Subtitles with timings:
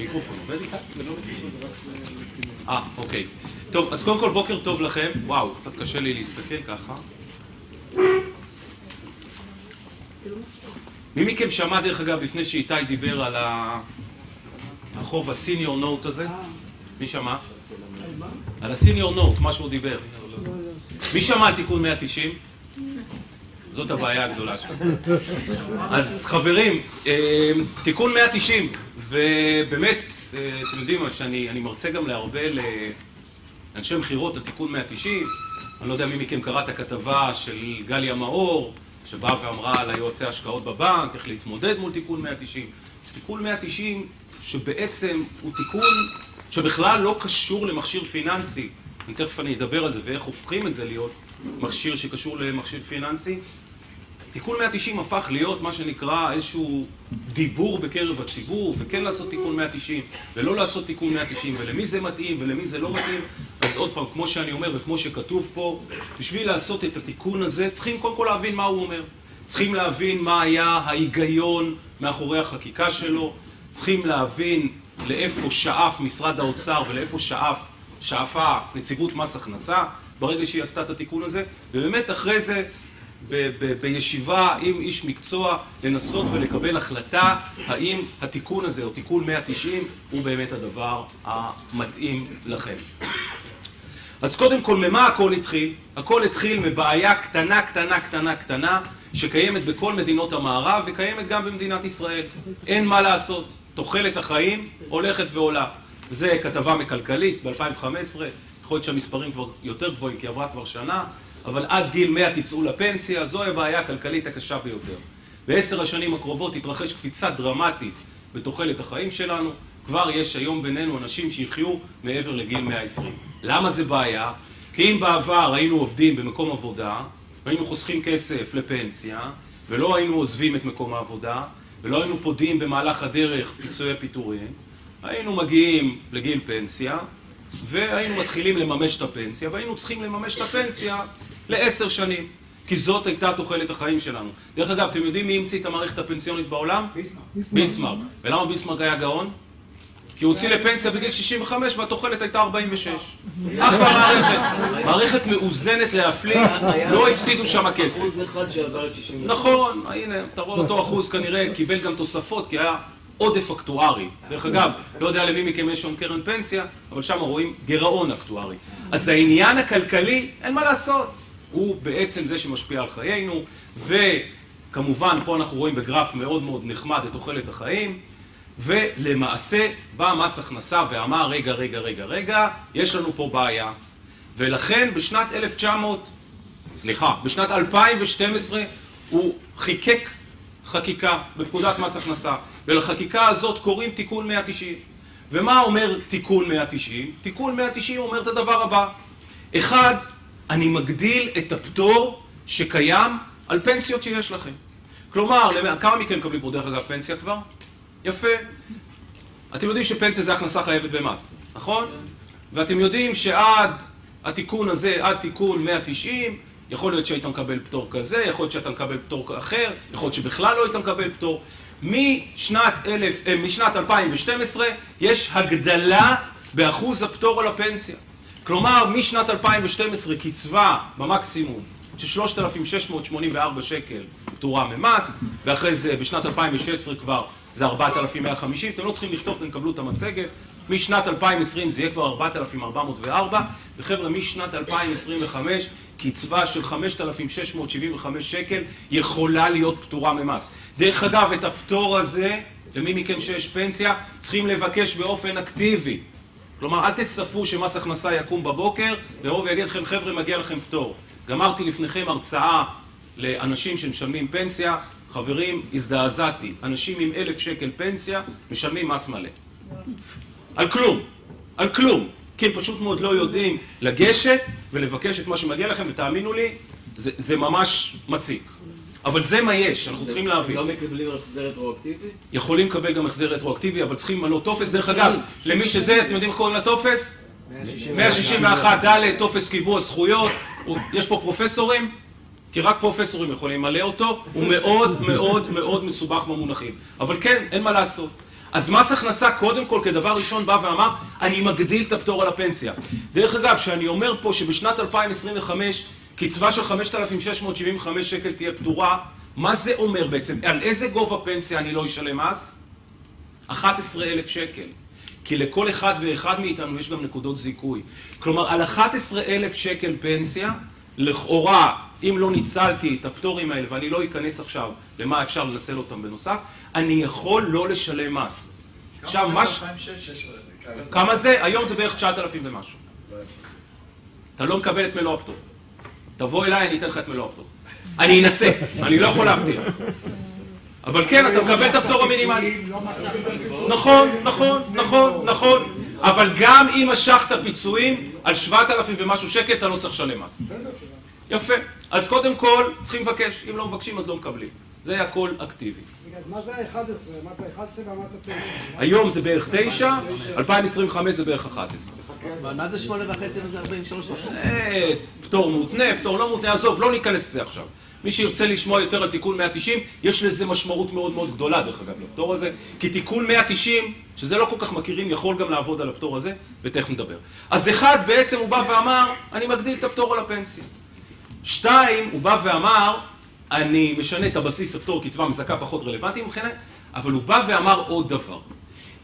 [0.00, 0.76] מיקרופון עובד איתה?
[2.68, 3.26] אה, אוקיי.
[3.72, 5.10] טוב, אז קודם כל בוקר טוב לכם.
[5.26, 6.94] וואו, קצת קשה לי להסתכל ככה.
[11.16, 13.36] מי מכם שמע, דרך אגב, לפני שאיתי דיבר על
[14.94, 16.26] החוב הסיניור נוט הזה?
[17.00, 17.36] מי שמע?
[18.60, 19.98] על הסיניור נוט, מה שהוא דיבר.
[21.14, 22.30] מי שמע על תיקון 190?
[23.74, 24.96] זאת הבעיה הגדולה שלנו.
[25.90, 27.52] אז חברים, אה,
[27.84, 32.40] תיקון 190, ובאמת, אה, אתם יודעים מה, שאני מרצה גם להרבה
[33.74, 35.26] לאנשי מכירות על תיקון 190,
[35.80, 38.74] אני לא יודע מי מכם קרא את הכתבה של גליה מאור,
[39.06, 42.66] שבאה ואמרה על היועצי השקעות בבנק, איך להתמודד מול תיקון 190.
[43.06, 44.06] אז תיקון 190,
[44.40, 45.94] שבעצם הוא תיקון
[46.50, 48.68] שבכלל לא קשור למכשיר פיננסי,
[49.14, 51.12] תכף אני אדבר על זה ואיך הופכים את זה להיות
[51.60, 53.38] מכשיר שקשור למכשיר פיננסי.
[54.32, 56.86] תיקון 190 הפך להיות מה שנקרא איזשהו
[57.32, 60.02] דיבור בקרב הציבור, וכן לעשות תיקון 190
[60.36, 63.20] ולא לעשות תיקון 190, ולמי זה מתאים ולמי זה לא מתאים.
[63.60, 65.80] אז עוד פעם, כמו שאני אומר וכמו שכתוב פה,
[66.20, 69.02] בשביל לעשות את התיקון הזה צריכים קודם כל להבין מה הוא אומר.
[69.46, 73.32] צריכים להבין מה היה ההיגיון מאחורי החקיקה שלו,
[73.70, 74.68] צריכים להבין
[75.06, 77.69] לאיפה שאף משרד האוצר ולאיפה שאף,
[78.00, 79.84] שאפה נציבות מס הכנסה
[80.20, 82.64] ברגע שהיא עשתה את התיקון הזה, ובאמת אחרי זה
[83.28, 89.84] ב- ב- בישיבה עם איש מקצוע לנסות ולקבל החלטה האם התיקון הזה או תיקון 190
[90.10, 92.74] הוא באמת הדבר המתאים לכם.
[94.22, 95.74] אז קודם כל, ממה הכל התחיל?
[95.96, 98.80] הכל התחיל מבעיה קטנה, קטנה, קטנה, קטנה,
[99.14, 102.22] שקיימת בכל מדינות המערב וקיימת גם במדינת ישראל.
[102.66, 105.66] אין מה לעשות, תוחלת החיים הולכת ועולה.
[106.10, 107.84] זה כתבה מכלכליסט ב-2015,
[108.64, 111.04] יכול להיות שהמספרים כבר יותר גבוהים כי עברה כבר שנה,
[111.44, 114.96] אבל עד גיל 100 תצאו לפנסיה, זוהי הבעיה הכלכלית הקשה ביותר.
[115.48, 117.94] בעשר השנים הקרובות תתרחש קפיצה דרמטית
[118.34, 119.50] בתוחלת החיים שלנו,
[119.86, 123.12] כבר יש היום בינינו אנשים שיחיו מעבר לגיל 120.
[123.42, 124.32] למה זה בעיה?
[124.74, 127.00] כי אם בעבר היינו עובדים במקום עבודה,
[127.46, 129.30] והיינו חוסכים כסף לפנסיה,
[129.68, 131.42] ולא היינו עוזבים את מקום העבודה,
[131.82, 134.46] ולא היינו פודים במהלך הדרך פיצויי פיטורים,
[135.02, 136.98] היינו מגיעים לגיל פנסיה,
[137.70, 141.00] והיינו מתחילים לממש את הפנסיה, והיינו צריכים לממש את הפנסיה
[141.48, 142.26] לעשר שנים,
[142.66, 144.28] כי זאת הייתה תוחלת החיים שלנו.
[144.56, 146.86] דרך אגב, אתם יודעים מי המציא את המערכת הפנסיונית בעולם?
[146.94, 147.24] ביסמרק.
[147.52, 147.98] ביסמרק.
[148.22, 149.30] ולמה ביסמרק היה גאון?
[150.16, 152.88] כי הוא הוציא לפנסיה בגיל 65 והתוחלת הייתה 46.
[153.58, 154.84] אחלה מערכת.
[154.84, 156.40] מערכת מאוזנת להפליא,
[156.90, 158.00] לא הפסידו שם כסף.
[158.00, 159.26] אחוז אחד שעבר את 60...
[159.26, 162.76] נכון, הנה, אתה רואה אותו אחוז כנראה קיבל גם תוספות, כי היה
[163.20, 164.08] עודף אקטוארי.
[164.28, 168.56] דרך אגב, לא יודע למי מכם יש שם קרן פנסיה, אבל שם רואים גירעון אקטוארי.
[168.92, 171.14] אז העניין הכלכלי, אין מה לעשות.
[171.52, 173.42] הוא בעצם זה שמשפיע על חיינו,
[173.86, 177.98] וכמובן, פה אנחנו רואים בגרף מאוד מאוד נחמד את תוחלת החיים,
[178.58, 183.72] ולמעשה בא מס הכנסה ואמר, רגע, רגע, רגע, רגע, יש לנו פה בעיה.
[184.36, 186.10] ולכן בשנת 1900,
[186.78, 188.62] סליחה, בשנת 2012
[189.10, 190.08] הוא חיקק
[190.70, 192.34] חקיקה בפקודת מס הכנסה,
[192.66, 194.74] ולחקיקה הזאת קוראים תיקון 190.
[195.32, 197.10] ומה אומר תיקון 190?
[197.22, 198.88] תיקון 190 אומר את הדבר הבא:
[199.56, 199.94] אחד,
[200.50, 203.12] אני מגדיל את הפטור שקיים
[203.48, 204.50] על פנסיות שיש לכם.
[205.12, 207.36] כלומר, למ- כמה מכם מקבלים פה דרך אגב פנסיה כבר?
[208.04, 208.28] יפה.
[209.54, 211.84] אתם יודעים שפנסיה זה הכנסה חייבת במס, נכון?
[212.52, 213.82] ואתם יודעים שעד
[214.24, 216.38] התיקון הזה, עד תיקון 190,
[216.70, 220.56] יכול להיות שהיית מקבל פטור כזה, יכול להיות שאתה מקבל פטור אחר, יכול להיות שבכלל
[220.56, 221.42] לא היית מקבל פטור.
[221.82, 224.66] משנת, אלף, אה, משנת 2012
[225.00, 226.16] יש הגדלה
[226.54, 227.96] באחוז הפטור על הפנסיה.
[228.44, 231.60] כלומר, משנת 2012 קצבה במקסימום
[231.96, 235.12] של 3,684 שקל פטורה ממס,
[235.44, 240.28] ואחרי זה בשנת 2016 כבר זה 4,150, אתם לא צריכים לכתוב, אתם תקבלו את המצגת.
[240.70, 243.40] משנת 2020 זה יהיה כבר 4,404,
[243.78, 250.50] וחבר'ה, משנת 2025 קצבה של 5,675 שקל יכולה להיות פטורה ממס.
[250.78, 252.40] דרך אגב, את הפטור הזה,
[252.74, 256.00] למי מכם שיש פנסיה, צריכים לבקש באופן אקטיבי.
[256.60, 260.94] כלומר, אל תצפו שמס הכנסה יקום בבוקר, ויבוא ויגיד לכם, חבר'ה, מגיע לכם פטור.
[261.28, 262.64] גמרתי לפניכם הרצאה
[263.16, 264.76] לאנשים שמשלמים פנסיה,
[265.12, 266.52] חברים, הזדעזעתי.
[266.62, 269.28] אנשים עם אלף שקל פנסיה משלמים מס מלא.
[270.56, 271.00] על כלום,
[271.56, 272.08] על כלום.
[272.38, 274.40] כי הם פשוט מאוד לא יודעים לגשת
[274.72, 276.48] ולבקש את מה שמגיע לכם, ותאמינו לי,
[276.96, 278.42] זה, זה ממש מציק.
[279.04, 280.56] אבל זה מה יש, אנחנו צריכים להבין.
[280.56, 282.06] לא מקבלים החזר רטרואקטיבי?
[282.32, 284.70] יכולים לקבל גם החזר רטרואקטיבי, אבל צריכים למלא טופס.
[284.70, 285.12] דרך אגב,
[285.44, 287.18] למי שזה, אתם יודעים איך קוראים לטופס?
[287.96, 290.32] 161 ד', טופס קיבוע זכויות.
[290.92, 291.90] יש פה פרופסורים?
[292.52, 294.24] כי רק פרופסורים יכולים למלא אותו.
[294.32, 296.74] הוא מאוד מאוד מאוד מסובך במונחים.
[297.00, 298.10] אבל כן, אין מה לעשות.
[298.52, 302.72] אז מס הכנסה קודם כל כדבר ראשון בא ואמר, אני מגדיל את הפטור על הפנסיה.
[303.12, 305.84] דרך אגב, שאני אומר פה שבשנת 2025
[306.16, 308.98] קצבה של 5,675 שקל תהיה פטורה,
[309.36, 310.38] מה זה אומר בעצם?
[310.44, 312.58] על איזה גובה פנסיה אני לא אשלם מס?
[313.46, 314.66] 11,000 שקל.
[315.24, 317.82] כי לכל אחד ואחד מאיתנו יש גם נקודות זיכוי.
[318.18, 320.52] כלומר, על 11,000 שקל פנסיה,
[320.98, 326.02] לכאורה, אם לא ניצלתי את הפטורים האלה, ואני לא אכנס עכשיו למה אפשר לנצל אותם
[326.02, 326.38] בנוסף,
[326.74, 328.48] אני יכול לא לשלם מס.
[329.02, 329.62] עכשיו, מה ש...
[330.90, 331.44] כמה זה?
[331.44, 332.78] היום זה בערך 9,000 ומשהו.
[334.36, 335.34] אתה לא מקבל את מלוא הפטור.
[336.16, 337.46] תבוא אליי, אני אתן לך את מלוא הפטור.
[337.98, 338.52] אני אנסה,
[338.82, 339.62] אני לא יכול להבטיח.
[340.84, 342.62] אבל כן, אתה מקבל את הפטור המינימלי.
[343.68, 345.86] נכון, נכון, נכון, נכון.
[346.00, 350.42] אבל גם אם משכת פיצויים על 7,000 ומשהו שקל, אתה לא צריך לשלם מס.
[351.30, 351.54] יפה.
[351.90, 353.44] אז קודם כל, צריכים לבקש.
[353.50, 354.48] אם לא מבקשים, אז לא מקבלים.
[354.84, 355.80] זה הכל אקטיבי.
[356.30, 356.76] מה זה ה-11?
[357.22, 358.34] אמרת 11 ואמרת 9.
[358.78, 359.94] היום זה בערך 9,
[360.36, 361.96] 2025 זה בערך 11.
[362.54, 364.34] מה זה שמונה וחצי וזה 43 וחצי?
[364.34, 364.90] אה,
[365.22, 367.64] פטור מותנה, פטור לא מותנה, עזוב, לא ניכנס לזה עכשיו.
[368.04, 371.94] מי שירצה לשמוע יותר על תיקון 190, יש לזה משמעות מאוד מאוד גדולה, דרך אגב,
[372.02, 372.50] לפטור הזה,
[372.80, 376.90] כי תיקון 190, שזה לא כל כך מכירים, יכול גם לעבוד על הפטור הזה, ותכף
[376.90, 377.16] נדבר.
[377.50, 380.64] אז אחד, בעצם הוא בא ואמר, אני מגדיל את הפטור על הפנסיה.
[381.44, 382.98] שתיים, הוא בא ואמר,
[383.52, 386.52] אני משנה את הבסיס הפטור קצבה מזכה פחות רלוונטי מבחינת,
[386.94, 388.40] אבל הוא בא ואמר עוד דבר.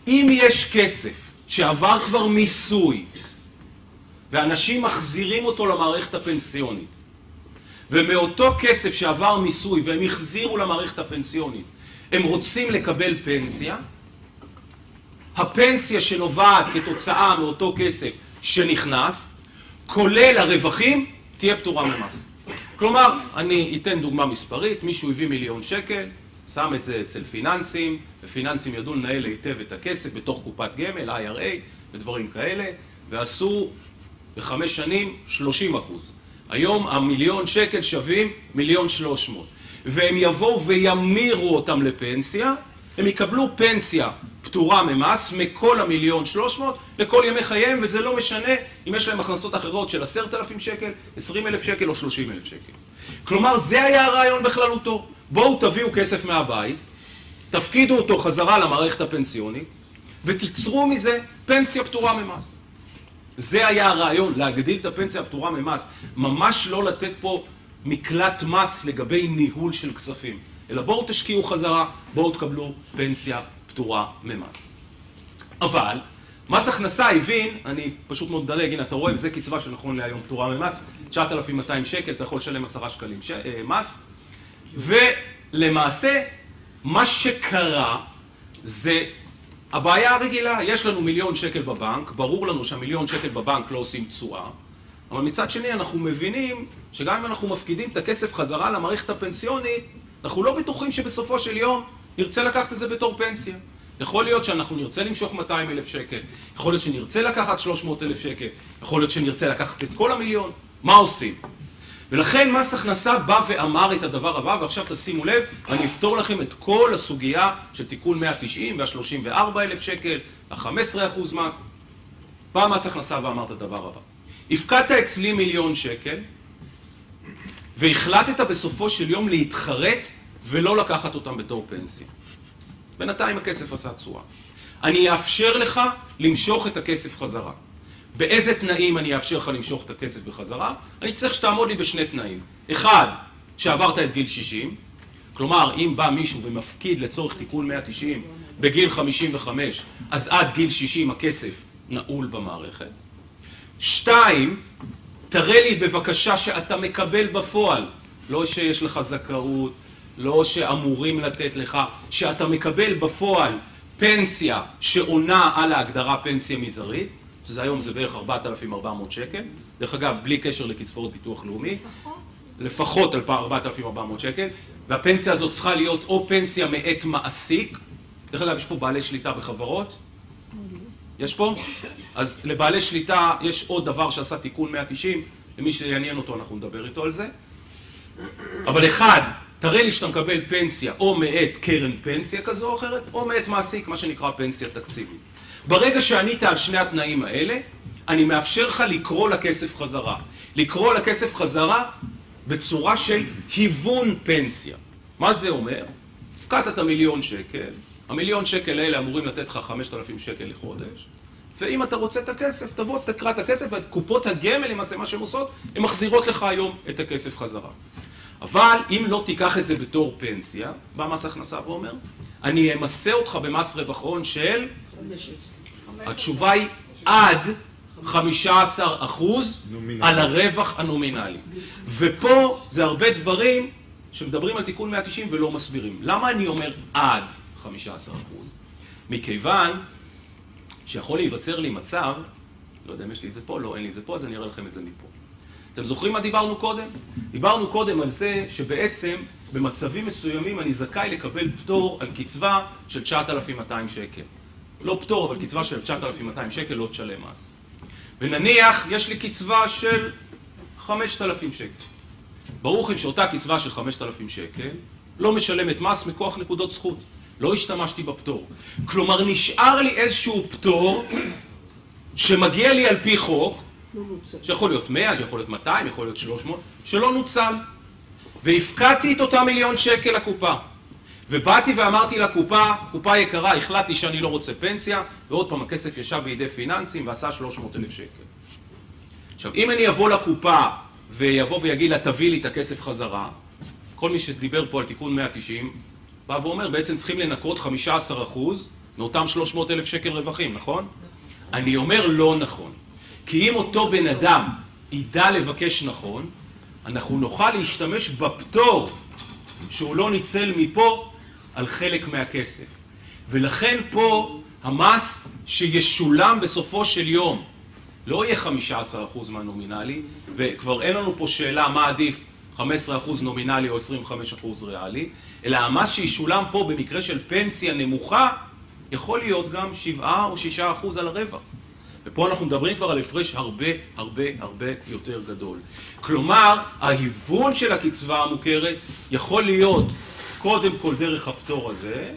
[0.07, 3.05] אם יש כסף שעבר כבר מיסוי,
[4.31, 6.89] ואנשים מחזירים אותו למערכת הפנסיונית,
[7.91, 11.67] ומאותו כסף שעבר מיסוי והם החזירו למערכת הפנסיונית,
[12.13, 13.77] הם רוצים לקבל פנסיה,
[15.37, 18.11] הפנסיה שנובעת כתוצאה מאותו כסף
[18.43, 19.31] שנכנס,
[19.87, 22.31] כולל הרווחים, תהיה פטורה ממס.
[22.77, 26.09] כלומר, אני אתן דוגמה מספרית, מישהו הביא מיליון שקל,
[26.49, 31.61] שם את זה אצל פיננסים, ופיננסים ידעו לנהל היטב את הכסף בתוך קופת גמל, IRA
[31.93, 32.65] ודברים כאלה,
[33.11, 33.69] ועשו
[34.37, 36.13] בחמש שנים 30 אחוז.
[36.49, 39.47] היום המיליון שקל שווים מיליון שלוש מאות.
[39.87, 42.55] והם יבואו וימירו אותם לפנסיה,
[42.99, 44.11] הם יקבלו פנסיה
[44.43, 48.55] פטורה ממס מכל המיליון שלוש מאות לכל ימי חייהם, וזה לא משנה
[48.87, 52.45] אם יש להם הכנסות אחרות של עשרת אלפים שקל, עשרים אלף שקל או שלושים אלף
[52.45, 52.73] שקל.
[53.25, 55.07] כלומר, זה היה הרעיון בכללותו.
[55.31, 56.77] בואו תביאו כסף מהבית,
[57.51, 59.69] תפקידו אותו חזרה למערכת הפנסיונית,
[60.25, 62.59] ותיצרו מזה פנסיה פטורה ממס.
[63.37, 67.45] זה היה הרעיון, להגדיל את הפנסיה הפטורה ממס, ממש לא לתת פה
[67.85, 70.39] מקלט מס לגבי ניהול של כספים,
[70.71, 74.73] אלא בואו תשקיעו חזרה, בואו תקבלו פנסיה פטורה ממס.
[75.61, 75.99] אבל,
[76.51, 80.49] מס הכנסה הבין, אני פשוט מאוד מדלג, הנה אתה רואה, זה קצבה שנכון להיום פטורה
[80.49, 80.73] ממס,
[81.11, 83.31] 9,200 שקל, אתה יכול לשלם 10 שקלים ש...
[83.31, 83.99] אה, מס,
[84.75, 86.23] ולמעשה,
[86.85, 88.05] מה שקרה
[88.65, 89.05] זה
[89.73, 94.51] הבעיה הרגילה, יש לנו מיליון שקל בבנק, ברור לנו שהמיליון שקל בבנק לא עושים תשואה,
[95.11, 99.85] אבל מצד שני אנחנו מבינים שגם אם אנחנו מפקידים את הכסף חזרה למערכת הפנסיונית,
[100.25, 101.85] אנחנו לא בטוחים שבסופו של יום
[102.19, 103.55] נרצה לקחת את זה בתור פנסיה.
[104.01, 106.19] יכול להיות שאנחנו נרצה למשוך 200 אלף שקל,
[106.57, 108.47] יכול להיות שנרצה לקחת 300 אלף שקל,
[108.83, 110.51] יכול להיות שנרצה לקחת את כל המיליון,
[110.83, 111.35] מה עושים?
[112.11, 116.55] ולכן מס הכנסה בא ואמר את הדבר הבא, ועכשיו תשימו לב, אני אפתור לכם את
[116.55, 120.19] כל הסוגיה של תיקון 190 וה-34 אלף שקל,
[120.51, 121.53] ה-15 אחוז מס.
[122.53, 124.01] בא מס הכנסה ואמר את הדבר הבא.
[124.51, 126.17] הפקדת אצלי מיליון שקל,
[127.77, 130.07] והחלטת בסופו של יום להתחרט
[130.45, 132.07] ולא לקחת אותם בתור פנסיה.
[132.99, 134.23] בינתיים הכסף עשה תשואה.
[134.83, 135.81] אני אאפשר לך
[136.19, 137.53] למשוך את הכסף חזרה.
[138.17, 140.75] באיזה תנאים אני אאפשר לך למשוך את הכסף בחזרה?
[141.03, 142.41] אני צריך שתעמוד לי בשני תנאים.
[142.73, 143.07] אחד,
[143.57, 144.75] שעברת את גיל 60,
[145.35, 148.23] כלומר, אם בא מישהו ומפקיד לצורך תיקון 190
[148.61, 152.91] בגיל 55, אז עד גיל 60 הכסף נעול במערכת.
[153.79, 154.61] שתיים,
[155.29, 157.87] תראה לי בבקשה שאתה מקבל בפועל,
[158.31, 159.73] לא שיש לך זכאות,
[160.19, 161.79] לא שאמורים לתת לך,
[162.11, 163.53] שאתה מקבל בפועל
[163.99, 167.09] פנסיה שעונה על ההגדרה פנסיה מזערית,
[167.49, 169.43] שזה היום זה בערך 4,400 שקל,
[169.79, 171.79] דרך אגב, בלי קשר לקצבאות ביטוח לאומי,
[172.59, 173.15] לפחות.
[173.15, 174.49] 4,400 שקל,
[174.89, 177.79] והפנסיה הזאת צריכה להיות או פנסיה מאת מעסיק,
[178.31, 179.93] דרך אגב, יש פה בעלי שליטה בחברות,
[181.19, 181.55] יש פה?
[182.15, 185.23] אז לבעלי שליטה יש עוד דבר שעשה תיקון 190,
[185.59, 187.29] למי שיעניין אותו אנחנו נדבר איתו על זה.
[188.67, 189.21] אבל אחד,
[189.59, 193.89] תראה לי שאתה מקבל פנסיה או מאת קרן פנסיה כזו או אחרת, או מאת מעסיק,
[193.89, 195.21] מה שנקרא פנסיה תקציבית.
[195.69, 197.59] ברגע שענית על שני התנאים האלה,
[198.09, 200.17] אני מאפשר לך לקרוא לכסף חזרה.
[200.57, 201.91] לקרוא לכסף חזרה
[202.47, 203.25] בצורה של
[203.57, 204.77] היוון פנסיה.
[205.19, 205.85] מה זה אומר?
[206.39, 207.71] הפקדת את המיליון שקל,
[208.09, 211.07] המיליון שקל האלה אמורים לתת לך 5,000 שקל לחודש,
[211.59, 215.21] ואם אתה רוצה את הכסף, תבוא, תקרא את הכסף, ואת קופות הגמל, למעשה מה שהן
[215.21, 217.71] עושות, הן מחזירות לך היום את הכסף חזרה.
[218.43, 221.93] אבל אם לא תיקח את זה בתור פנסיה, בא מס הכנסה ואומר,
[222.45, 224.69] אני אמסה אותך במס רווח הון של...
[226.07, 226.67] התשובה היא
[227.05, 227.49] עד
[228.05, 229.59] 15 אחוז
[230.01, 231.39] על הרווח הנומינלי.
[231.87, 233.71] ופה זה הרבה דברים
[234.13, 235.99] שמדברים על תיקון 190 ולא מסבירים.
[236.03, 237.25] למה אני אומר עד
[237.63, 238.47] 15 אחוז?
[239.11, 239.71] מכיוון
[240.87, 242.15] שיכול להיווצר לי מצב,
[242.87, 244.25] לא יודע אם יש לי את זה פה, לא, אין לי את זה פה, אז
[244.25, 245.07] אני אראה לכם את זה מפה.
[245.73, 246.89] אתם זוכרים מה דיברנו קודם?
[247.31, 249.17] דיברנו קודם על זה שבעצם
[249.53, 254.23] במצבים מסוימים אני זכאי לקבל פטור על קצבה של 9,200 שקל.
[254.81, 257.57] לא פטור, אבל קצבה של 9,200 שקל לא תשלם מס.
[258.21, 260.11] ונניח יש לי קצבה של
[260.79, 261.85] 5,000 שקל.
[262.63, 264.69] ברור לכם שאותה קצבה של 5,000 שקל
[265.19, 266.99] לא משלמת מס מכוח נקודות זכות.
[267.41, 268.47] לא השתמשתי בפטור.
[268.85, 271.05] כלומר, נשאר לי איזשהו פטור
[272.17, 273.63] שמגיע לי על פי חוק,
[274.43, 277.55] שיכול להיות 100, שיכול להיות 200, יכול להיות 300, שלא נוצל.
[278.45, 280.55] והפקדתי את אותה מיליון שקל לקופה.
[281.31, 286.49] ובאתי ואמרתי לקופה, קופה יקרה, החלטתי שאני לא רוצה פנסיה, ועוד פעם הכסף ישב בידי
[286.49, 288.23] פיננסים ועשה 300 אלף שקל.
[289.35, 290.61] עכשיו, אם אני אבוא לקופה
[291.11, 293.29] ויבוא ויגיד לה, תביא לי את הכסף חזרה,
[293.95, 295.73] כל מי שדיבר פה על תיקון 190,
[296.27, 298.39] בא ואומר, בעצם צריכים לנקות 15%
[298.99, 300.89] מאותם 300 אלף שקל רווחים, נכון?
[301.53, 302.73] אני אומר לא נכון.
[303.27, 304.49] כי אם אותו בן אדם
[304.93, 306.31] ידע לבקש נכון,
[306.87, 308.89] אנחנו נוכל להשתמש בפטור
[309.71, 311.11] שהוא לא ניצל מפה
[311.55, 312.67] על חלק מהכסף.
[313.31, 317.43] ולכן פה המס שישולם בסופו של יום
[318.07, 320.03] לא יהיה 15% מהנומינלי,
[320.37, 322.21] וכבר אין לנו פה שאלה מה עדיף
[322.59, 322.63] 15%
[323.23, 325.09] נומינלי או 25% ריאלי,
[325.45, 328.29] אלא המס שישולם פה במקרה של פנסיה נמוכה
[328.93, 330.35] יכול להיות גם 7 או
[330.95, 331.41] 6% על הרווח.
[332.05, 335.59] ופה אנחנו מדברים כבר על הפרש הרבה הרבה הרבה יותר גדול.
[336.01, 338.77] כלומר, ההיוון של הקצבה המוכרת
[339.11, 339.87] יכול להיות
[340.39, 342.13] קודם כל דרך הפטור הזה,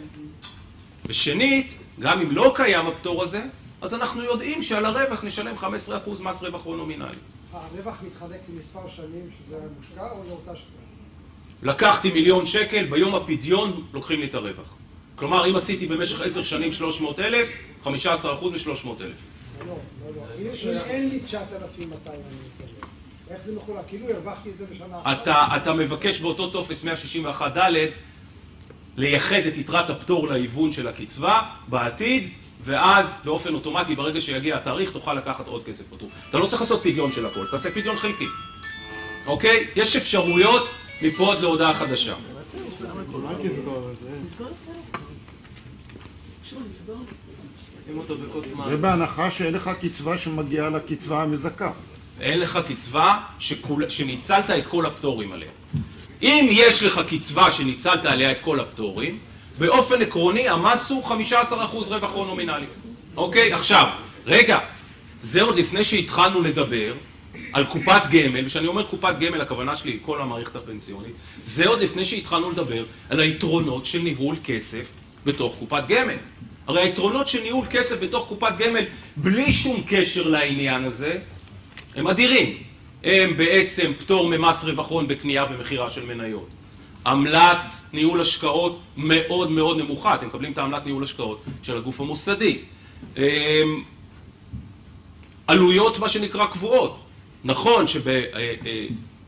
[1.06, 3.42] ושנית, גם אם לא קיים הפטור הזה,
[3.82, 5.64] אז אנחנו יודעים שעל הרווח נשלם 15%
[6.22, 7.16] מס רווח או נומינלי.
[7.52, 11.70] הרווח מתחלק למספר שנים שזה מושקע או לאותה שנה?
[11.70, 14.74] לקחתי מיליון שקל, ביום הפדיון לוקחים לי את הרווח.
[15.16, 17.48] כלומר, אם עשיתי במשך עשר שנים 300 אלף,
[17.84, 17.90] 15% מ-300
[19.00, 19.16] אלף.
[19.58, 19.76] לא, לא,
[20.16, 20.22] לא.
[20.38, 22.88] אם אין לי 9,200 אני מקבל.
[23.30, 23.84] איך זה מחולק?
[23.88, 25.22] כאילו הרווחתי את זה בשנה אחת.
[25.22, 27.58] אתה, אתה מבקש באותו טופס 161ד
[28.96, 32.28] לייחד את יתרת הפטור להיוון של הקצבה בעתיד,
[32.64, 36.10] ואז באופן אוטומטי, ברגע שיגיע התאריך, תוכל לקחת עוד כסף פטור.
[36.30, 38.26] אתה לא צריך לעשות פדיון של הכל, תעשה פדיון חלקי.
[39.26, 39.66] אוקיי?
[39.76, 40.68] יש אפשרויות
[41.02, 42.14] מפה עד להודעה חדשה.
[48.68, 51.72] זה בהנחה שאין לך קצבה שמגיעה לקצבה המזכה.
[52.20, 55.50] אין לך קצבה שכול, שניצלת את כל הפטורים עליה.
[56.22, 59.18] אם יש לך קצבה שניצלת עליה את כל הפטורים,
[59.58, 61.12] באופן עקרוני המס הוא 15%
[61.88, 62.66] רווח הון נומינלי.
[63.16, 63.52] אוקיי?
[63.52, 63.86] עכשיו,
[64.26, 64.58] רגע,
[65.20, 66.94] זה עוד לפני שהתחלנו לדבר
[67.52, 71.80] על קופת גמל, וכשאני אומר קופת גמל הכוונה שלי היא כל המערכת הפנסיונית, זה עוד
[71.80, 74.86] לפני שהתחלנו לדבר על היתרונות של ניהול כסף
[75.24, 76.16] בתוך קופת גמל.
[76.66, 78.84] הרי היתרונות של ניהול כסף בתוך קופת גמל
[79.16, 81.18] בלי שום קשר לעניין הזה
[81.94, 82.56] הם אדירים.
[83.04, 86.48] הם בעצם פטור ממס רווח הון בקנייה ומכירה של מניות.
[87.06, 92.58] עמלת ניהול השקעות מאוד מאוד נמוכה, אתם מקבלים את העמלת ניהול השקעות של הגוף המוסדי.
[93.16, 93.22] אמ,
[95.46, 97.00] עלויות מה שנקרא קבועות.
[97.44, 97.84] נכון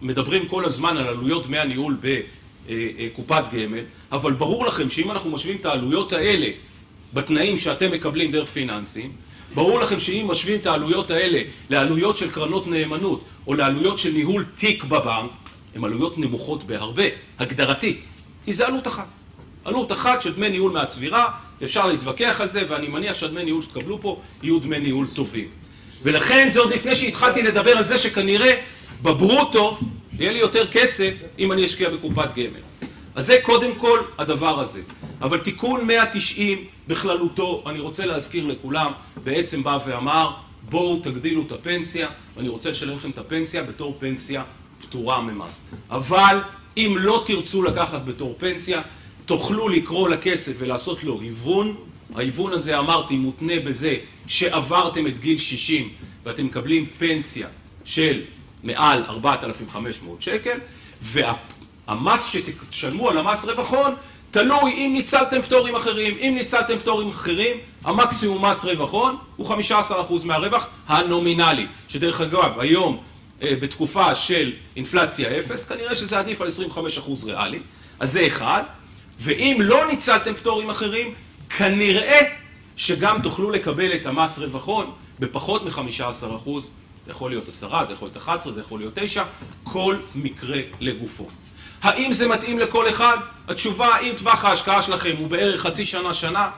[0.00, 5.56] שמדברים כל הזמן על עלויות דמי הניהול בקופת גמל, אבל ברור לכם שאם אנחנו משווים
[5.56, 6.48] את העלויות האלה
[7.12, 9.12] בתנאים שאתם מקבלים דרך פיננסים,
[9.54, 14.44] ברור לכם שאם משווים את העלויות האלה לעלויות של קרנות נאמנות או לעלויות של ניהול
[14.56, 15.30] תיק בבנק,
[15.74, 17.02] הן עלויות נמוכות בהרבה,
[17.38, 18.04] הגדרתית,
[18.44, 19.06] כי זה עלות אחת.
[19.64, 21.30] עלות אחת של דמי ניהול מהצבירה,
[21.64, 25.48] אפשר להתווכח על זה, ואני מניח שהדמי ניהול שתקבלו פה יהיו דמי ניהול טובים.
[26.02, 28.60] ולכן זה עוד לפני שהתחלתי לדבר על זה שכנראה
[29.02, 29.78] בברוטו
[30.18, 32.88] יהיה לי יותר כסף אם אני אשקיע בקופת גמל.
[33.14, 34.80] אז זה קודם כל הדבר הזה.
[35.20, 38.92] אבל תיקון 190 בכללותו, אני רוצה להזכיר לכולם,
[39.24, 40.30] בעצם בא ואמר,
[40.62, 44.42] בואו תגדילו את הפנסיה, ואני רוצה לשלם לכם את הפנסיה בתור פנסיה
[44.82, 45.64] פטורה ממס.
[45.90, 46.40] אבל
[46.76, 48.82] אם לא תרצו לקחת בתור פנסיה,
[49.26, 51.74] תוכלו לקרוא לכסף ולעשות לו היוון.
[52.14, 53.96] ההיוון הזה, אמרתי, מותנה בזה
[54.26, 55.88] שעברתם את גיל 60
[56.24, 57.48] ואתם מקבלים פנסיה
[57.84, 58.20] של
[58.62, 60.58] מעל 4,500 שקל,
[61.02, 63.94] והמס שתשלמו על המס רווח הון
[64.32, 66.16] תלוי אם ניצלתם פטורים אחרים.
[66.20, 69.52] אם ניצלתם פטורים אחרים, המקסימום מס רווח הון הוא 15%
[70.24, 71.66] מהרווח הנומינלי.
[71.88, 72.98] שדרך אגב, היום,
[73.42, 77.60] בתקופה של אינפלציה אפס, כנראה שזה עדיף על 25% ריאלי.
[78.00, 78.62] אז זה אחד.
[79.20, 81.14] ואם לא ניצלתם פטורים אחרים,
[81.56, 82.20] כנראה
[82.76, 86.50] שגם תוכלו לקבל את המס רווח הון בפחות מ-15%.
[87.06, 89.24] זה יכול להיות 10, זה יכול להיות 11, זה יכול להיות 9,
[89.64, 91.28] כל מקרה לגופו.
[91.82, 93.16] האם זה מתאים לכל אחד?
[93.48, 96.50] התשובה, אם טווח ההשקעה שלכם הוא בערך חצי שנה, שנה,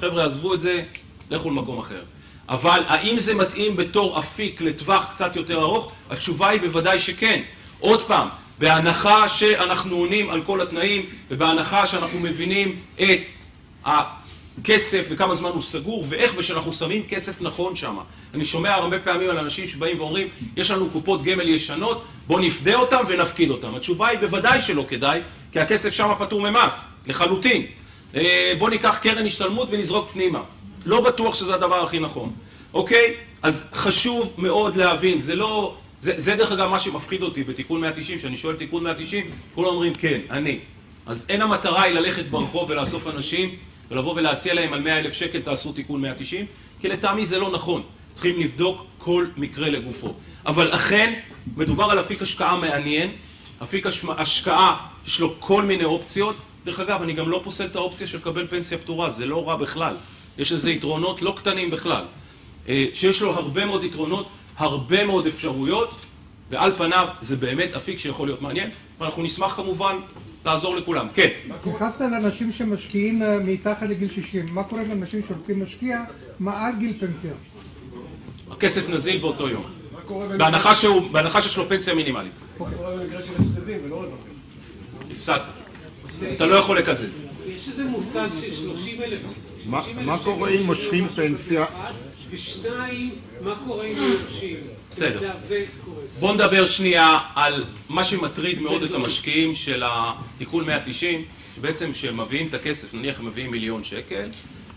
[0.00, 0.82] חבר'ה, עזבו את זה,
[1.30, 2.02] לכו למקום אחר.
[2.50, 5.92] אבל האם זה מתאים בתור אפיק לטווח קצת יותר ארוך?
[6.10, 7.42] התשובה היא בוודאי שכן.
[7.80, 8.28] עוד פעם,
[8.58, 13.20] בהנחה שאנחנו עונים על כל התנאים, ובהנחה שאנחנו מבינים את
[13.84, 17.96] הכסף וכמה זמן הוא סגור, ואיך ושאנחנו שמים כסף נכון שם.
[18.34, 22.74] אני שומע הרבה פעמים על אנשים שבאים ואומרים, יש לנו קופות גמל ישנות, בואו נפדה
[22.74, 23.74] אותם ונפקיד אותם.
[23.74, 25.20] התשובה היא בוודאי שלא כדאי,
[25.52, 27.66] כי הכסף שם פטור ממס, לחלוטין.
[28.14, 30.42] אה, בואו ניקח קרן השתלמות ונזרוק פנימה.
[30.86, 32.32] לא בטוח שזה הדבר הכי נכון,
[32.74, 33.14] אוקיי?
[33.42, 35.74] אז חשוב מאוד להבין, זה לא...
[36.00, 39.94] זה, זה דרך אגב מה שמפחיד אותי בתיקון 190, כשאני שואל תיקון 190, כולם אומרים
[39.94, 40.58] כן, אני.
[41.06, 43.54] אז אין המטרה היא ללכת ברחוב ולאסוף אנשים
[43.90, 46.46] ולבוא ולהציע להם על 100 אלף שקל תעשו תיקון 190,
[46.80, 47.82] כי לטעמי זה לא נכון.
[48.12, 50.14] צריכים לבדוק כל מקרה לגופו.
[50.46, 51.14] אבל אכן,
[51.56, 53.10] מדובר על אפיק השקעה מעניין,
[53.62, 53.86] אפיק
[54.18, 56.36] השקעה יש לו כל מיני אופציות.
[56.64, 59.56] דרך אגב, אני גם לא פוסל את האופציה של לקבל פנסיה פטורה, זה לא רע
[59.56, 59.94] בכלל.
[60.38, 62.04] יש לזה יתרונות לא קטנים בכלל.
[62.68, 66.00] אה, שיש לו הרבה מאוד יתרונות, הרבה מאוד אפשרויות,
[66.50, 68.70] ועל פניו זה באמת אפיק שיכול להיות מעניין,
[69.00, 69.96] ואנחנו נשמח כמובן
[70.44, 71.06] לעזור לכולם.
[71.14, 71.28] כן.
[71.50, 76.00] התייחסת לאנשים שמשקיעים אה, מתחת לגיל 60, מה קורה לאנשים שהולכים להשקיע
[76.40, 77.32] מעל גיל פנסיה?
[78.50, 79.64] הכסף נזיל באותו יום.
[80.38, 82.32] בהנחה שהוא, בהנחה שיש לו פנסיה מינימלית.
[82.58, 84.32] מה קורה במקרה של הפסדים ולא רווחים?
[85.10, 85.42] הפסדת.
[86.36, 87.29] אתה לא יכול לקזז.
[87.46, 89.18] יש איזה מושג של 30 אלף.
[89.66, 91.64] מה- קורה אם מושכים פנסיה?
[92.30, 94.56] ושניים, מה קורה אם יורשים?
[94.90, 95.30] בסדר.
[95.48, 95.96] זה קורה.
[96.20, 101.24] בואו נדבר שנייה על מה שמטריד מאוד את המשקיעים של התיקון 190,
[101.56, 104.30] שבעצם כשהם מביאים את הכסף, נניח הם מביאים מיליון שקל,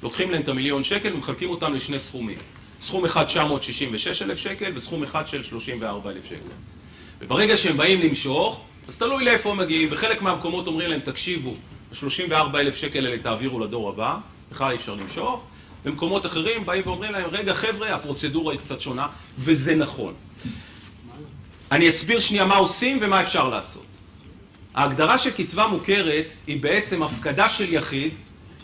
[0.04, 2.38] לוקחים להם את המיליון שקל ומחלקים אותם לשני סכומים.
[2.82, 6.36] סכום אחד 966 אלף שקל וסכום אחד של 34 אלף שקל.
[7.22, 11.56] וברגע שהם באים למשוך, אז תלוי לאיפה הם מגיעים, וחלק מהמקומות אומרים להם, תקשיבו,
[11.94, 14.18] ה-34 אלף שקל האלה תעבירו לדור הבא,
[14.52, 15.44] בכלל אי אפשר למשוך.
[15.86, 20.14] במקומות אחרים באים ואומרים להם, רגע חבר'ה, הפרוצדורה היא קצת שונה, וזה נכון.
[21.72, 23.86] אני אסביר שנייה מה עושים ומה אפשר לעשות.
[24.76, 28.14] ההגדרה של קצבה מוכרת היא בעצם הפקדה של יחיד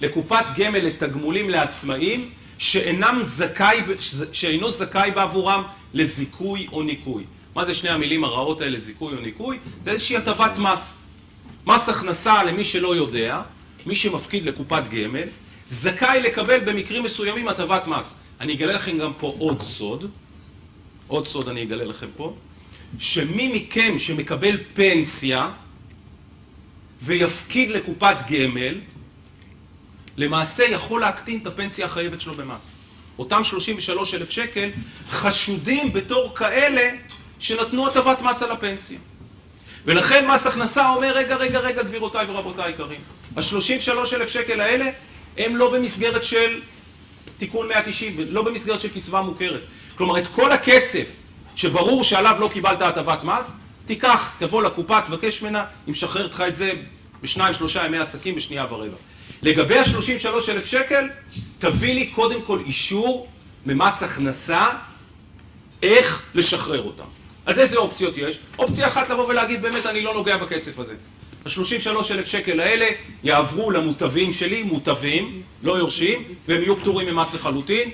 [0.02, 3.82] לקופת גמל לתגמולים לעצמאים שאינם זכאי,
[4.32, 5.64] שאינו זכאי בעבורם
[5.94, 7.24] לזיכוי או ניכוי.
[7.56, 9.60] מה זה שני המילים הרעות האלה, זיכוי או ניכוי?
[9.84, 11.02] זה איזושהי הטבת מס.
[11.66, 13.42] מס הכנסה למי שלא יודע,
[13.86, 15.28] מי שמפקיד לקופת גמל,
[15.70, 18.16] זכאי לקבל במקרים מסוימים הטבת מס.
[18.40, 20.12] אני אגלה לכם גם פה עוד סוד,
[21.08, 22.36] עוד סוד אני אגלה לכם פה,
[23.00, 25.52] שמי מכם שמקבל פנסיה
[27.02, 28.76] ויפקיד לקופת גמל,
[30.18, 32.76] למעשה יכול להקטין את הפנסיה החייבת שלו במס.
[33.20, 34.70] אותם 33 אלף שקל
[35.10, 36.92] חשודים בתור כאלה
[37.40, 39.00] שנתנו הטבת מס על הפנסיה.
[39.86, 43.02] ולכן מס הכנסה אומר, רגע, רגע, רגע, גבירותיי ורבותיי היקרים,
[43.38, 44.90] ה-33 אלף שקל האלה
[45.38, 46.62] הם לא במסגרת של
[47.38, 49.62] תיקון 190, לא במסגרת של קצבה מוכרת.
[49.96, 51.06] כלומר, את כל הכסף
[51.56, 53.56] שברור שעליו לא קיבלת הטבת מס,
[53.88, 56.72] תיקח, תבוא לקופה, תבקש ממנה, היא משחררת לך את זה
[57.22, 58.98] בשניים, שלושה ימי עסקים בשנייה ורבע.
[59.42, 61.10] לגבי ה-33 אלף שקל,
[61.60, 63.30] תביא לי קודם כל אישור
[63.66, 64.70] ממס הכנסה
[65.84, 67.19] איך לשחרר אותם.
[67.46, 68.40] אז איזה אופציות יש?
[68.60, 70.94] אופציה אחת לבוא ולהגיד, באמת אני לא נוגע בכסף הזה.
[71.46, 72.86] ה-33 אלף שקל האלה
[73.24, 77.90] יעברו למוטבים שלי, מוטבים, לא יורשים, והם יהיו פטורים ממס לחלוטין,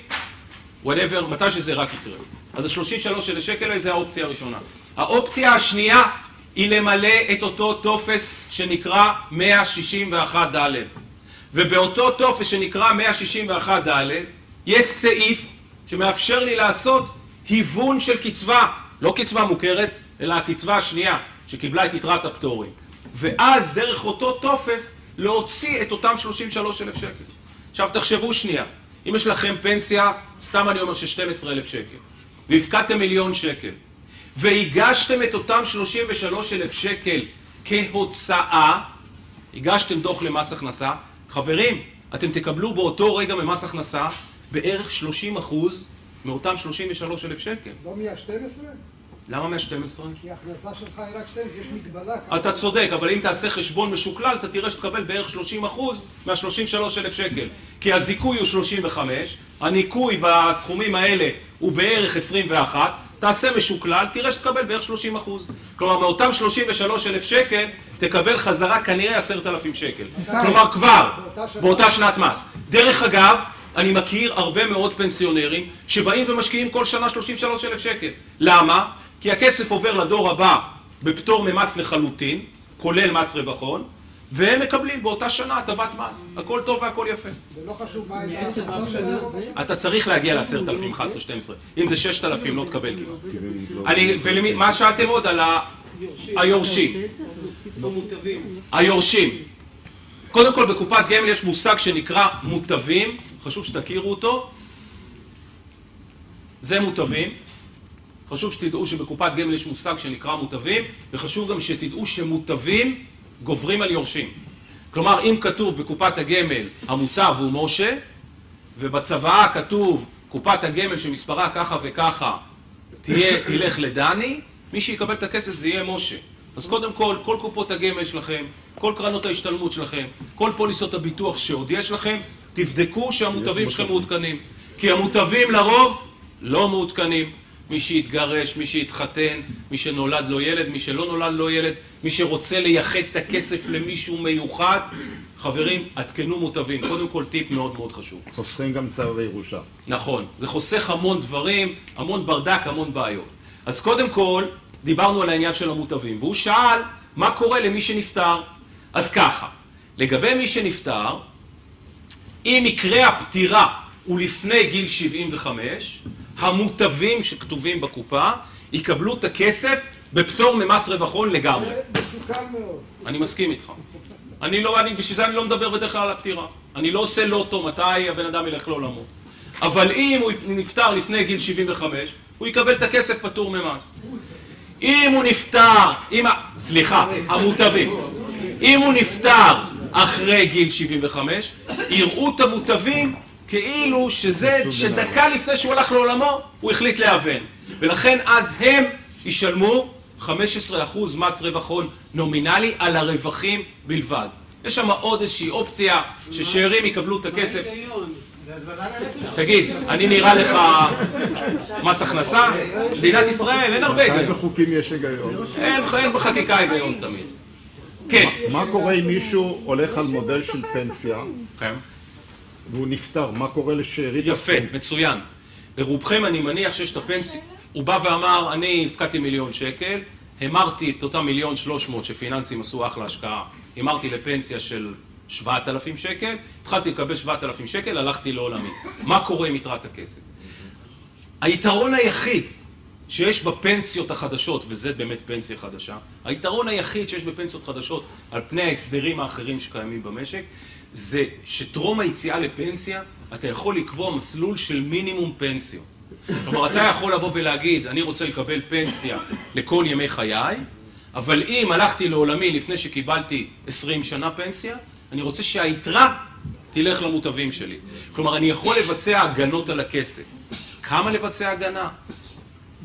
[0.86, 2.18] whatever, מתי שזה רק יקרה.
[2.54, 4.58] אז ה-33 אלף שקל האלה זה האופציה הראשונה.
[4.98, 6.04] האופציה השנייה
[6.56, 10.58] היא למלא את אותו טופס שנקרא 161ד'.
[11.54, 13.90] ובאותו טופס שנקרא 161ד'
[14.66, 15.46] יש סעיף
[15.88, 17.06] שמאפשר לי לעשות
[17.50, 18.68] היוון של קצבה,
[19.02, 19.90] לא קצבה מוכרת,
[20.22, 22.72] אלא הקצבה השנייה שקיבלה את יתרת הפטורים.
[23.16, 27.24] ואז דרך אותו טופס להוציא את אותם 33 אלף שקל.
[27.72, 28.64] עכשיו תחשבו שנייה,
[29.10, 31.98] אם יש לכם פנסיה, סתם אני אומר של 12 אלף שקל,
[32.50, 33.72] והפקדתם מיליון שקל,
[34.38, 37.20] והגשתם את אותם 33 אלף שקל
[37.66, 38.82] כהוצאה,
[39.54, 40.92] הגשתם דוח למס הכנסה,
[41.30, 41.82] חברים,
[42.16, 44.08] אתם תקבלו באותו רגע ממס הכנסה
[44.52, 45.90] בערך 30 אחוז
[46.26, 47.70] מאותם 33 אלף שקל.
[47.86, 48.66] לא מה-12?
[49.30, 50.06] למה 112?
[50.22, 52.16] כי ההכנסה שלך היא רק 12, יש מגבלה.
[52.36, 57.48] אתה צודק, אבל אם תעשה חשבון משוקלל, אתה תראה שתקבל בערך 30 אחוז מה-33,000 שקל.
[57.80, 64.84] כי הזיכוי הוא 35, הניכוי בסכומים האלה הוא בערך 21, תעשה משוקלל, תראה שתקבל בערך
[64.84, 65.48] 30 אחוז.
[65.76, 67.66] כלומר, מאותם 33,000 שקל,
[67.98, 70.04] תקבל חזרה כנראה 10,000 שקל.
[70.42, 71.12] כלומר, כבר,
[71.62, 72.48] באותה שנת מס.
[72.70, 73.40] דרך אגב,
[73.76, 78.10] אני מכיר הרבה מאוד פנסיונרים שבאים ומשקיעים כל שנה 33,000 שקל.
[78.40, 78.92] למה?
[79.22, 80.60] כי הכסף עובר לדור הבא
[81.04, 82.42] בפטור ממס לחלוטין,
[82.78, 83.84] כולל מס רווחון,
[84.32, 86.28] והם מקבלים באותה שנה הטבת מס.
[86.38, 87.30] הכל טוב והכל יפה.
[87.56, 89.18] ולא חשוב מה הייתה ההכנסה שלהם.
[89.62, 91.56] אתה צריך להגיע ל-10,000, 11, 12.
[91.78, 93.88] אם זה 6,000 לא תקבל כמעט.
[93.88, 95.40] אני, ולמי, מה שאלתם עוד על
[96.36, 97.02] היורשים?
[98.72, 99.30] היורשים.
[100.32, 104.50] קודם כל בקופת גמל יש מושג שנקרא מוטבים, חשוב שתכירו אותו.
[106.62, 107.30] זה מוטבים.
[108.30, 113.06] חשוב שתדעו שבקופת גמל יש מושג שנקרא מוטבים, וחשוב גם שתדעו שמוטבים
[113.44, 114.30] גוברים על יורשים.
[114.92, 117.98] כלומר, אם כתוב בקופת הגמל המוטב הוא משה,
[118.80, 122.38] ובצוואה כתוב קופת הגמל שמספרה ככה וככה
[123.02, 124.40] תהיה, תלך לדני,
[124.74, 126.16] מי שיקבל את הכסף זה יהיה משה.
[126.56, 128.46] אז קודם כל, כל קופות הגמל שלכם,
[128.80, 130.06] כל קרנות ההשתלמות שלכם,
[130.36, 132.18] כל פוליסות הביטוח שעוד יש לכם,
[132.56, 134.38] תבדקו שהמוטבים שלכם מעודכנים.
[134.78, 136.02] כי המוטבים לרוב
[136.42, 137.32] לא מעודכנים.
[137.70, 139.40] מי שהתגרש, מי שהתחתן,
[139.72, 144.18] מי שנולד לו ילד, מי שלא נולד לו ילד, מי שרוצה לייחד את הכסף למישהו
[144.18, 144.80] מיוחד,
[145.38, 146.82] חברים, עדכנו מוטבים.
[146.88, 148.22] קודם כל טיפ מאוד מאוד חשוב.
[148.34, 149.60] חוסכים גם צו וירושה.
[149.88, 153.30] נכון, זה חוסך המון דברים, המון ברדק, המון בעיות.
[153.66, 154.44] אז קודם כל,
[154.84, 156.80] דיברנו על העניין של המוטבים, והוא שאל
[157.16, 158.42] מה קורה למי שנפטר.
[158.94, 159.48] אז ככה,
[159.98, 161.18] לגבי מי שנפטר,
[162.46, 163.74] אם מקרה הפטירה
[164.06, 166.00] הוא לפני גיל 75,
[166.38, 168.32] המוטבים שכתובים בקופה
[168.74, 169.82] יקבלו את הכסף
[170.14, 171.70] בפטור ממס רווחון לגמרי.
[171.70, 172.80] זה מסוכן מאוד.
[173.06, 173.72] אני מסכים איתך.
[174.42, 176.48] אני לא, אני, בשביל זה אני לא מדבר בדרך כלל על הפטירה.
[176.76, 179.04] אני לא עושה לוטו מתי הבן אדם ילך לעולמו.
[179.62, 183.96] אבל אם הוא נפטר לפני גיל 75, הוא יקבל את הכסף פטור ממס.
[184.82, 186.26] אם הוא נפטר, אם,
[186.58, 187.92] סליחה, המוטבים.
[188.62, 189.54] אם הוא נפטר
[189.96, 191.52] אחרי גיל 75,
[191.90, 193.16] יראו את המוטבים
[193.48, 197.40] כאילו שזה, שדקה לפני שהוא הלך לעולמו, הוא החליט להיאבן.
[197.80, 198.84] ולכן אז הם
[199.26, 200.30] ישלמו 15%
[201.18, 204.28] מס רווח הון נומינלי על הרווחים בלבד.
[204.66, 207.62] יש שם עוד איזושהי אופציה ששאירים יקבלו את הכסף.
[209.36, 210.58] תגיד, אני נראה לך
[211.84, 212.48] מס הכנסה?
[212.98, 214.38] מדינת ישראל, אין הרבה היגיון.
[215.94, 217.26] אין בחקיקה היגיון תמיד.
[218.10, 218.30] כן.
[218.52, 221.18] מה קורה אם מישהו הולך על מודל של פנסיה
[221.60, 221.74] כן.
[222.72, 223.32] והוא נפטר?
[223.32, 224.68] מה קורה לשארית יפה, הסכום?
[224.74, 225.18] מצוין.
[225.78, 227.42] לרובכם אני מניח שיש את הפנסיה.
[227.74, 230.00] הוא בא ואמר, אני הפקדתי מיליון שקל,
[230.42, 233.44] המרתי את אותם מיליון שלוש מאות שפיננסים עשו אחלה השקעה,
[233.78, 234.94] המרתי לפנסיה של
[235.28, 238.70] שבעת אלפים שקל, התחלתי לקבל שבעת אלפים שקל, הלכתי לעולמי.
[239.04, 240.22] מה קורה עם יתרת הכסף?
[241.42, 242.44] היתרון היחיד
[243.10, 249.20] שיש בפנסיות החדשות, וזה באמת פנסיה חדשה, היתרון היחיד שיש בפנסיות חדשות על פני ההסדרים
[249.20, 250.42] האחרים שקיימים במשק,
[250.94, 253.02] זה שטרום היציאה לפנסיה
[253.34, 255.86] אתה יכול לקבוע מסלול של מינימום פנסיות.
[256.28, 259.18] כלומר, אתה יכול לבוא ולהגיד, אני רוצה לקבל פנסיה
[259.56, 260.58] לכל ימי חיי,
[261.14, 264.78] אבל אם הלכתי לעולמי לפני שקיבלתי 20 שנה פנסיה,
[265.12, 266.18] אני רוצה שהיתרה
[266.72, 267.78] תלך למוטבים שלי.
[268.16, 270.24] כלומר, אני יכול לבצע הגנות על הכסף.
[270.84, 271.90] כמה לבצע הגנה?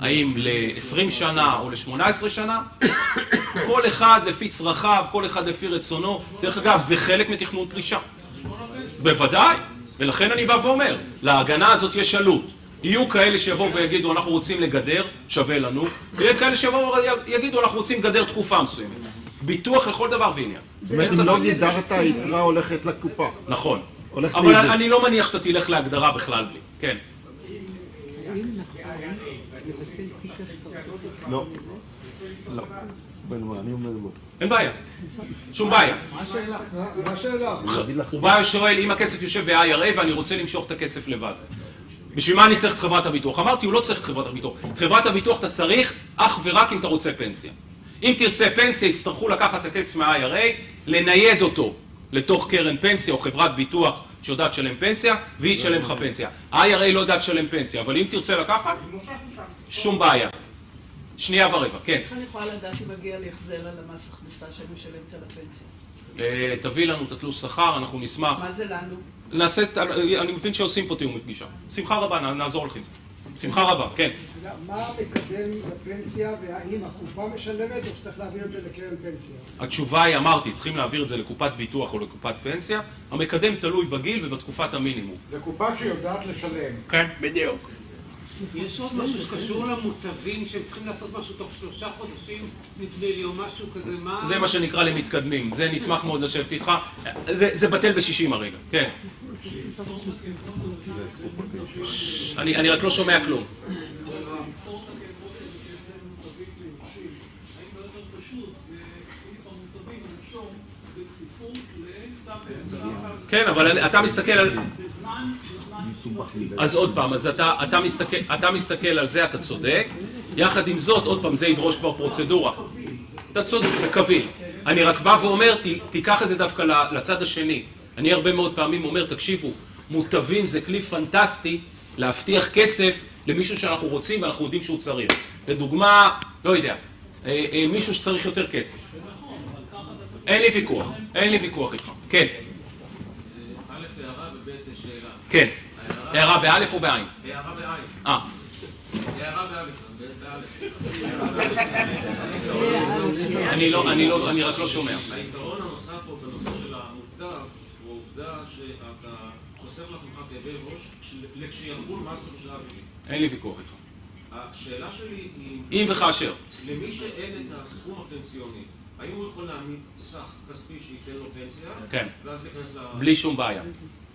[0.01, 2.63] האם ל-20 שנה או ל-18 שנה?
[3.67, 6.23] כל אחד לפי צרכיו, כל אחד לפי רצונו.
[6.43, 7.99] דרך אגב, זה חלק מתכנון פרישה.
[9.03, 9.57] בוודאי,
[9.99, 12.45] ולכן אני בא ואומר, להגנה הזאת יש עלות.
[12.83, 15.85] יהיו כאלה שיבואו ויגידו, אנחנו רוצים לגדר, שווה לנו,
[16.15, 16.95] ויהיה כאלה שיבואו
[17.27, 18.91] ויגידו, אנחנו רוצים לגדר תקופה מסוימת.
[19.43, 20.61] ביטוח לכל דבר ועניין.
[20.83, 21.41] זאת אומרת, אם לא.
[21.41, 23.31] גידרת, היתרה הולכת לקופה.
[23.49, 23.81] נכון.
[24.15, 24.55] אבל.
[24.55, 26.59] אני לא מניח שאתה תלך להגדרה בכלל בלי.
[26.81, 26.97] כן.
[31.31, 31.47] לא.
[32.57, 32.65] לא.
[34.41, 34.71] אין בעיה.
[35.53, 35.97] שום בעיה.
[36.13, 36.23] מה
[37.05, 38.05] מה השאלה?
[38.11, 41.33] הוא בא ושואל, אם הכסף יושב ב-IRA ואני רוצה למשוך את הכסף לבד.
[42.15, 43.39] בשביל מה אני צריך את חברת הביטוח?
[43.39, 44.55] אמרתי, הוא לא צריך את חברת הביטוח.
[44.73, 47.53] את חברת הביטוח אתה צריך אך ורק אם אתה רוצה פנסיה.
[48.03, 50.53] אם תרצה פנסיה, יצטרכו לקחת את הכסף מה-IRA,
[50.87, 51.75] לנייד אותו
[52.13, 56.29] לתוך קרן פנסיה או חברת ביטוח שיודעת לשלם פנסיה, והיא תשלם לך פנסיה.
[56.53, 58.77] ה-IRA לא יודעת לשלם פנסיה, אבל אם תרצה לקחת,
[59.71, 60.29] שום בעיה.
[61.17, 61.93] שנייה ורבע, כן.
[61.99, 65.67] איך אני יכולה לדעת אם מגיע לי החזר על המס הכנסה שאני משלמת על הפנסיה?
[66.19, 68.39] אה, תביא לנו את התלוש שכר, אנחנו נשמח.
[68.45, 68.97] מה זה לנו?
[69.33, 69.79] נעשה, את-
[70.21, 71.45] אני מבין שעושים פה תיאום פגישה.
[71.71, 72.91] שמחה רבה, נעזור לך עם זה.
[73.35, 74.11] בשמחה רבה, כן.
[74.67, 79.37] מה המקדם לפנסיה והאם הקופה משלמת או שצריך להעביר את זה לקרן פנסיה?
[79.61, 82.81] התשובה היא, אמרתי, צריכים להעביר את זה לקופת ביטוח או לקופת פנסיה.
[83.11, 85.17] המקדם תלוי בגיל ובתקופת המינימום.
[85.31, 86.75] זו קופה שיודעת לשלם.
[86.89, 87.71] כן, בדיוק.
[88.55, 92.51] יש עוד משהו שקשור למוטבים שהם צריכים לעשות משהו תוך שלושה חודשים,
[92.81, 94.25] נדמה לי, או משהו כזה, מה...
[94.29, 96.73] זה מה שנקרא למתקדמים, זה נשמח מאוד לשבת איתך.
[97.33, 98.91] זה, בטל בשישים הרגע, כן.
[102.39, 103.45] אני, רק לא שומע כלום.
[113.29, 114.59] כן, אבל אתה מסתכל על...
[116.59, 119.87] אז עוד פעם, אז אתה, אתה, מסתכל, אתה מסתכל על זה, אתה צודק.
[120.37, 122.53] יחד עם זאת, עוד פעם, זה ידרוש כבר פרוצדורה.
[123.33, 124.27] אתה צודק, זה קביל.
[124.67, 127.63] אני רק בא ואומר, ת, תיקח את זה דווקא לצד השני.
[127.99, 129.51] אני הרבה מאוד פעמים אומר, תקשיבו,
[129.91, 131.61] מוטבים זה כלי פנטסטי
[131.97, 135.13] להבטיח כסף למישהו שאנחנו רוצים ואנחנו יודעים שהוא צריך.
[135.49, 136.77] לדוגמה, לא יודע,
[137.27, 138.79] אה, אה, מישהו שצריך יותר כסף.
[140.27, 141.91] אין לי ויכוח, אין לי ויכוח איתך.
[142.09, 142.27] כן,
[143.71, 144.51] א', הערה וב',
[144.83, 145.11] שאלה.
[145.31, 145.49] כן.
[146.13, 147.07] הערה באלף או בעין?
[147.25, 147.85] הערה בעין.
[148.07, 148.19] אה,
[149.19, 149.75] הערה באלף.
[153.53, 154.97] אני לא, אני לא, אני רק לא שומע.
[155.13, 157.39] העיקרון הנוסף פה בנושא של המוטב
[157.85, 159.15] הוא העובדה שאתה
[159.59, 162.81] חוסר לעצמך כאבי ראש כש- לכשיחול מס רכישה אווירי.
[163.09, 163.71] אין לי ויכוח איתך.
[164.33, 165.63] השאלה שלי היא...
[165.73, 166.35] אם וכאשר.
[166.67, 168.63] למי שאין את הסכום הפנסיוני,
[168.99, 170.19] האם הוא יכול להעמיד סך
[170.53, 171.69] כספי שייתן לו פנסיה?
[171.91, 172.07] כן.
[172.25, 172.99] ואז להיכנס ל...
[172.99, 173.63] בלי שום בעיה.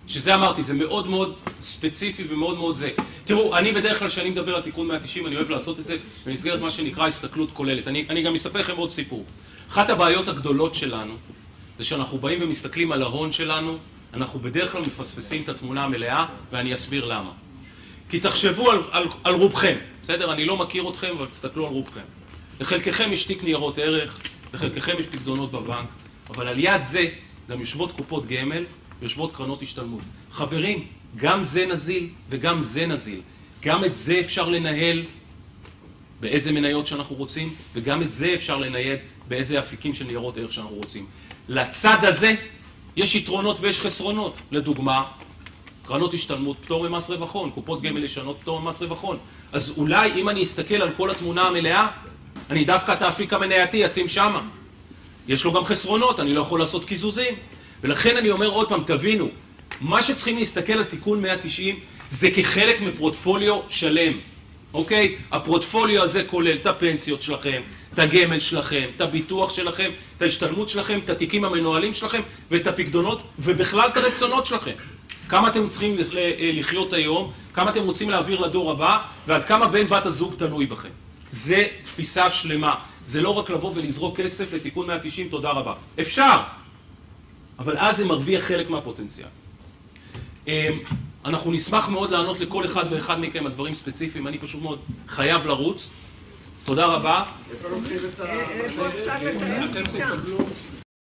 [0.06, 2.90] שזה אמרתי, זה מאוד מאוד ספציפי ומאוד מאוד זה.
[3.24, 6.60] תראו, אני בדרך כלל כשאני מדבר על תיקון 190, אני אוהב לעשות את זה במסגרת
[6.60, 7.88] מה שנקרא הסתכלות כוללת.
[7.88, 9.24] אני, אני גם אספר לכם עוד סיפור.
[9.70, 11.14] אחת הבעיות הגדולות שלנו,
[11.78, 13.78] זה שאנחנו באים ומסתכלים על ההון שלנו,
[14.14, 17.30] אנחנו בדרך כלל מפספסים את התמונה המלאה, ואני אסביר למה.
[18.08, 20.32] כי תחשבו על, על, על רובכם, בסדר?
[20.32, 22.00] אני לא מכיר אתכם, אבל תסתכלו על רובכם.
[22.60, 24.20] לחלקכם יש תיק ניירות ערך,
[24.54, 25.88] לחלקכם יש פקדונות בבנק,
[26.30, 27.08] אבל על יד זה
[27.50, 28.64] גם יושבות קופות גמל,
[29.02, 30.02] יושבות קרנות השתלמות.
[30.32, 33.20] חברים, גם זה נזיל וגם זה נזיל.
[33.62, 35.04] גם את זה אפשר לנהל
[36.20, 40.76] באיזה מניות שאנחנו רוצים, וגם את זה אפשר לנייד באיזה אפיקים של ניירות ערך שאנחנו
[40.76, 41.06] רוצים.
[41.48, 42.34] לצד הזה
[42.96, 44.36] יש יתרונות ויש חסרונות.
[44.50, 45.04] לדוגמה,
[45.86, 49.18] קרנות השתלמות, פטור ממס רווח הון, קופות גמל ישנות, פטור ממס רווח הון.
[49.52, 51.88] אז אולי אם אני אסתכל על כל התמונה המלאה,
[52.50, 54.42] אני דווקא את האפיק המנייתי אשים שמה.
[55.28, 57.34] יש לו גם חסרונות, אני לא יכול לעשות קיזוזים.
[57.82, 59.28] ולכן אני אומר עוד פעם, תבינו,
[59.80, 64.12] מה שצריכים להסתכל על תיקון 190 זה כחלק מפרוטפוליו שלם,
[64.74, 65.16] אוקיי?
[65.32, 67.62] הפרוטפוליו הזה כולל את הפנסיות שלכם,
[67.94, 73.22] את הגמל שלכם, את הביטוח שלכם, את ההשתלמות שלכם, את התיקים המנוהלים שלכם ואת הפקדונות
[73.38, 74.72] ובכלל את הרצונות שלכם.
[75.28, 79.86] כמה אתם צריכים ל- לחיות היום, כמה אתם רוצים להעביר לדור הבא ועד כמה בן
[79.86, 80.88] בת הזוג תלוי בכם.
[81.30, 82.74] זה תפיסה שלמה.
[83.04, 85.74] זה לא רק לבוא ולזרוק כסף לתיקון 190, תודה רבה.
[86.00, 86.36] אפשר,
[87.58, 89.28] אבל אז זה מרוויח חלק מהפוטנציאל.
[90.46, 90.52] אמ,
[91.24, 95.46] אנחנו נשמח מאוד לענות לכל אחד ואחד מכם על דברים ספציפיים, אני פשוט מאוד חייב
[95.46, 95.90] לרוץ.
[96.64, 97.24] תודה רבה.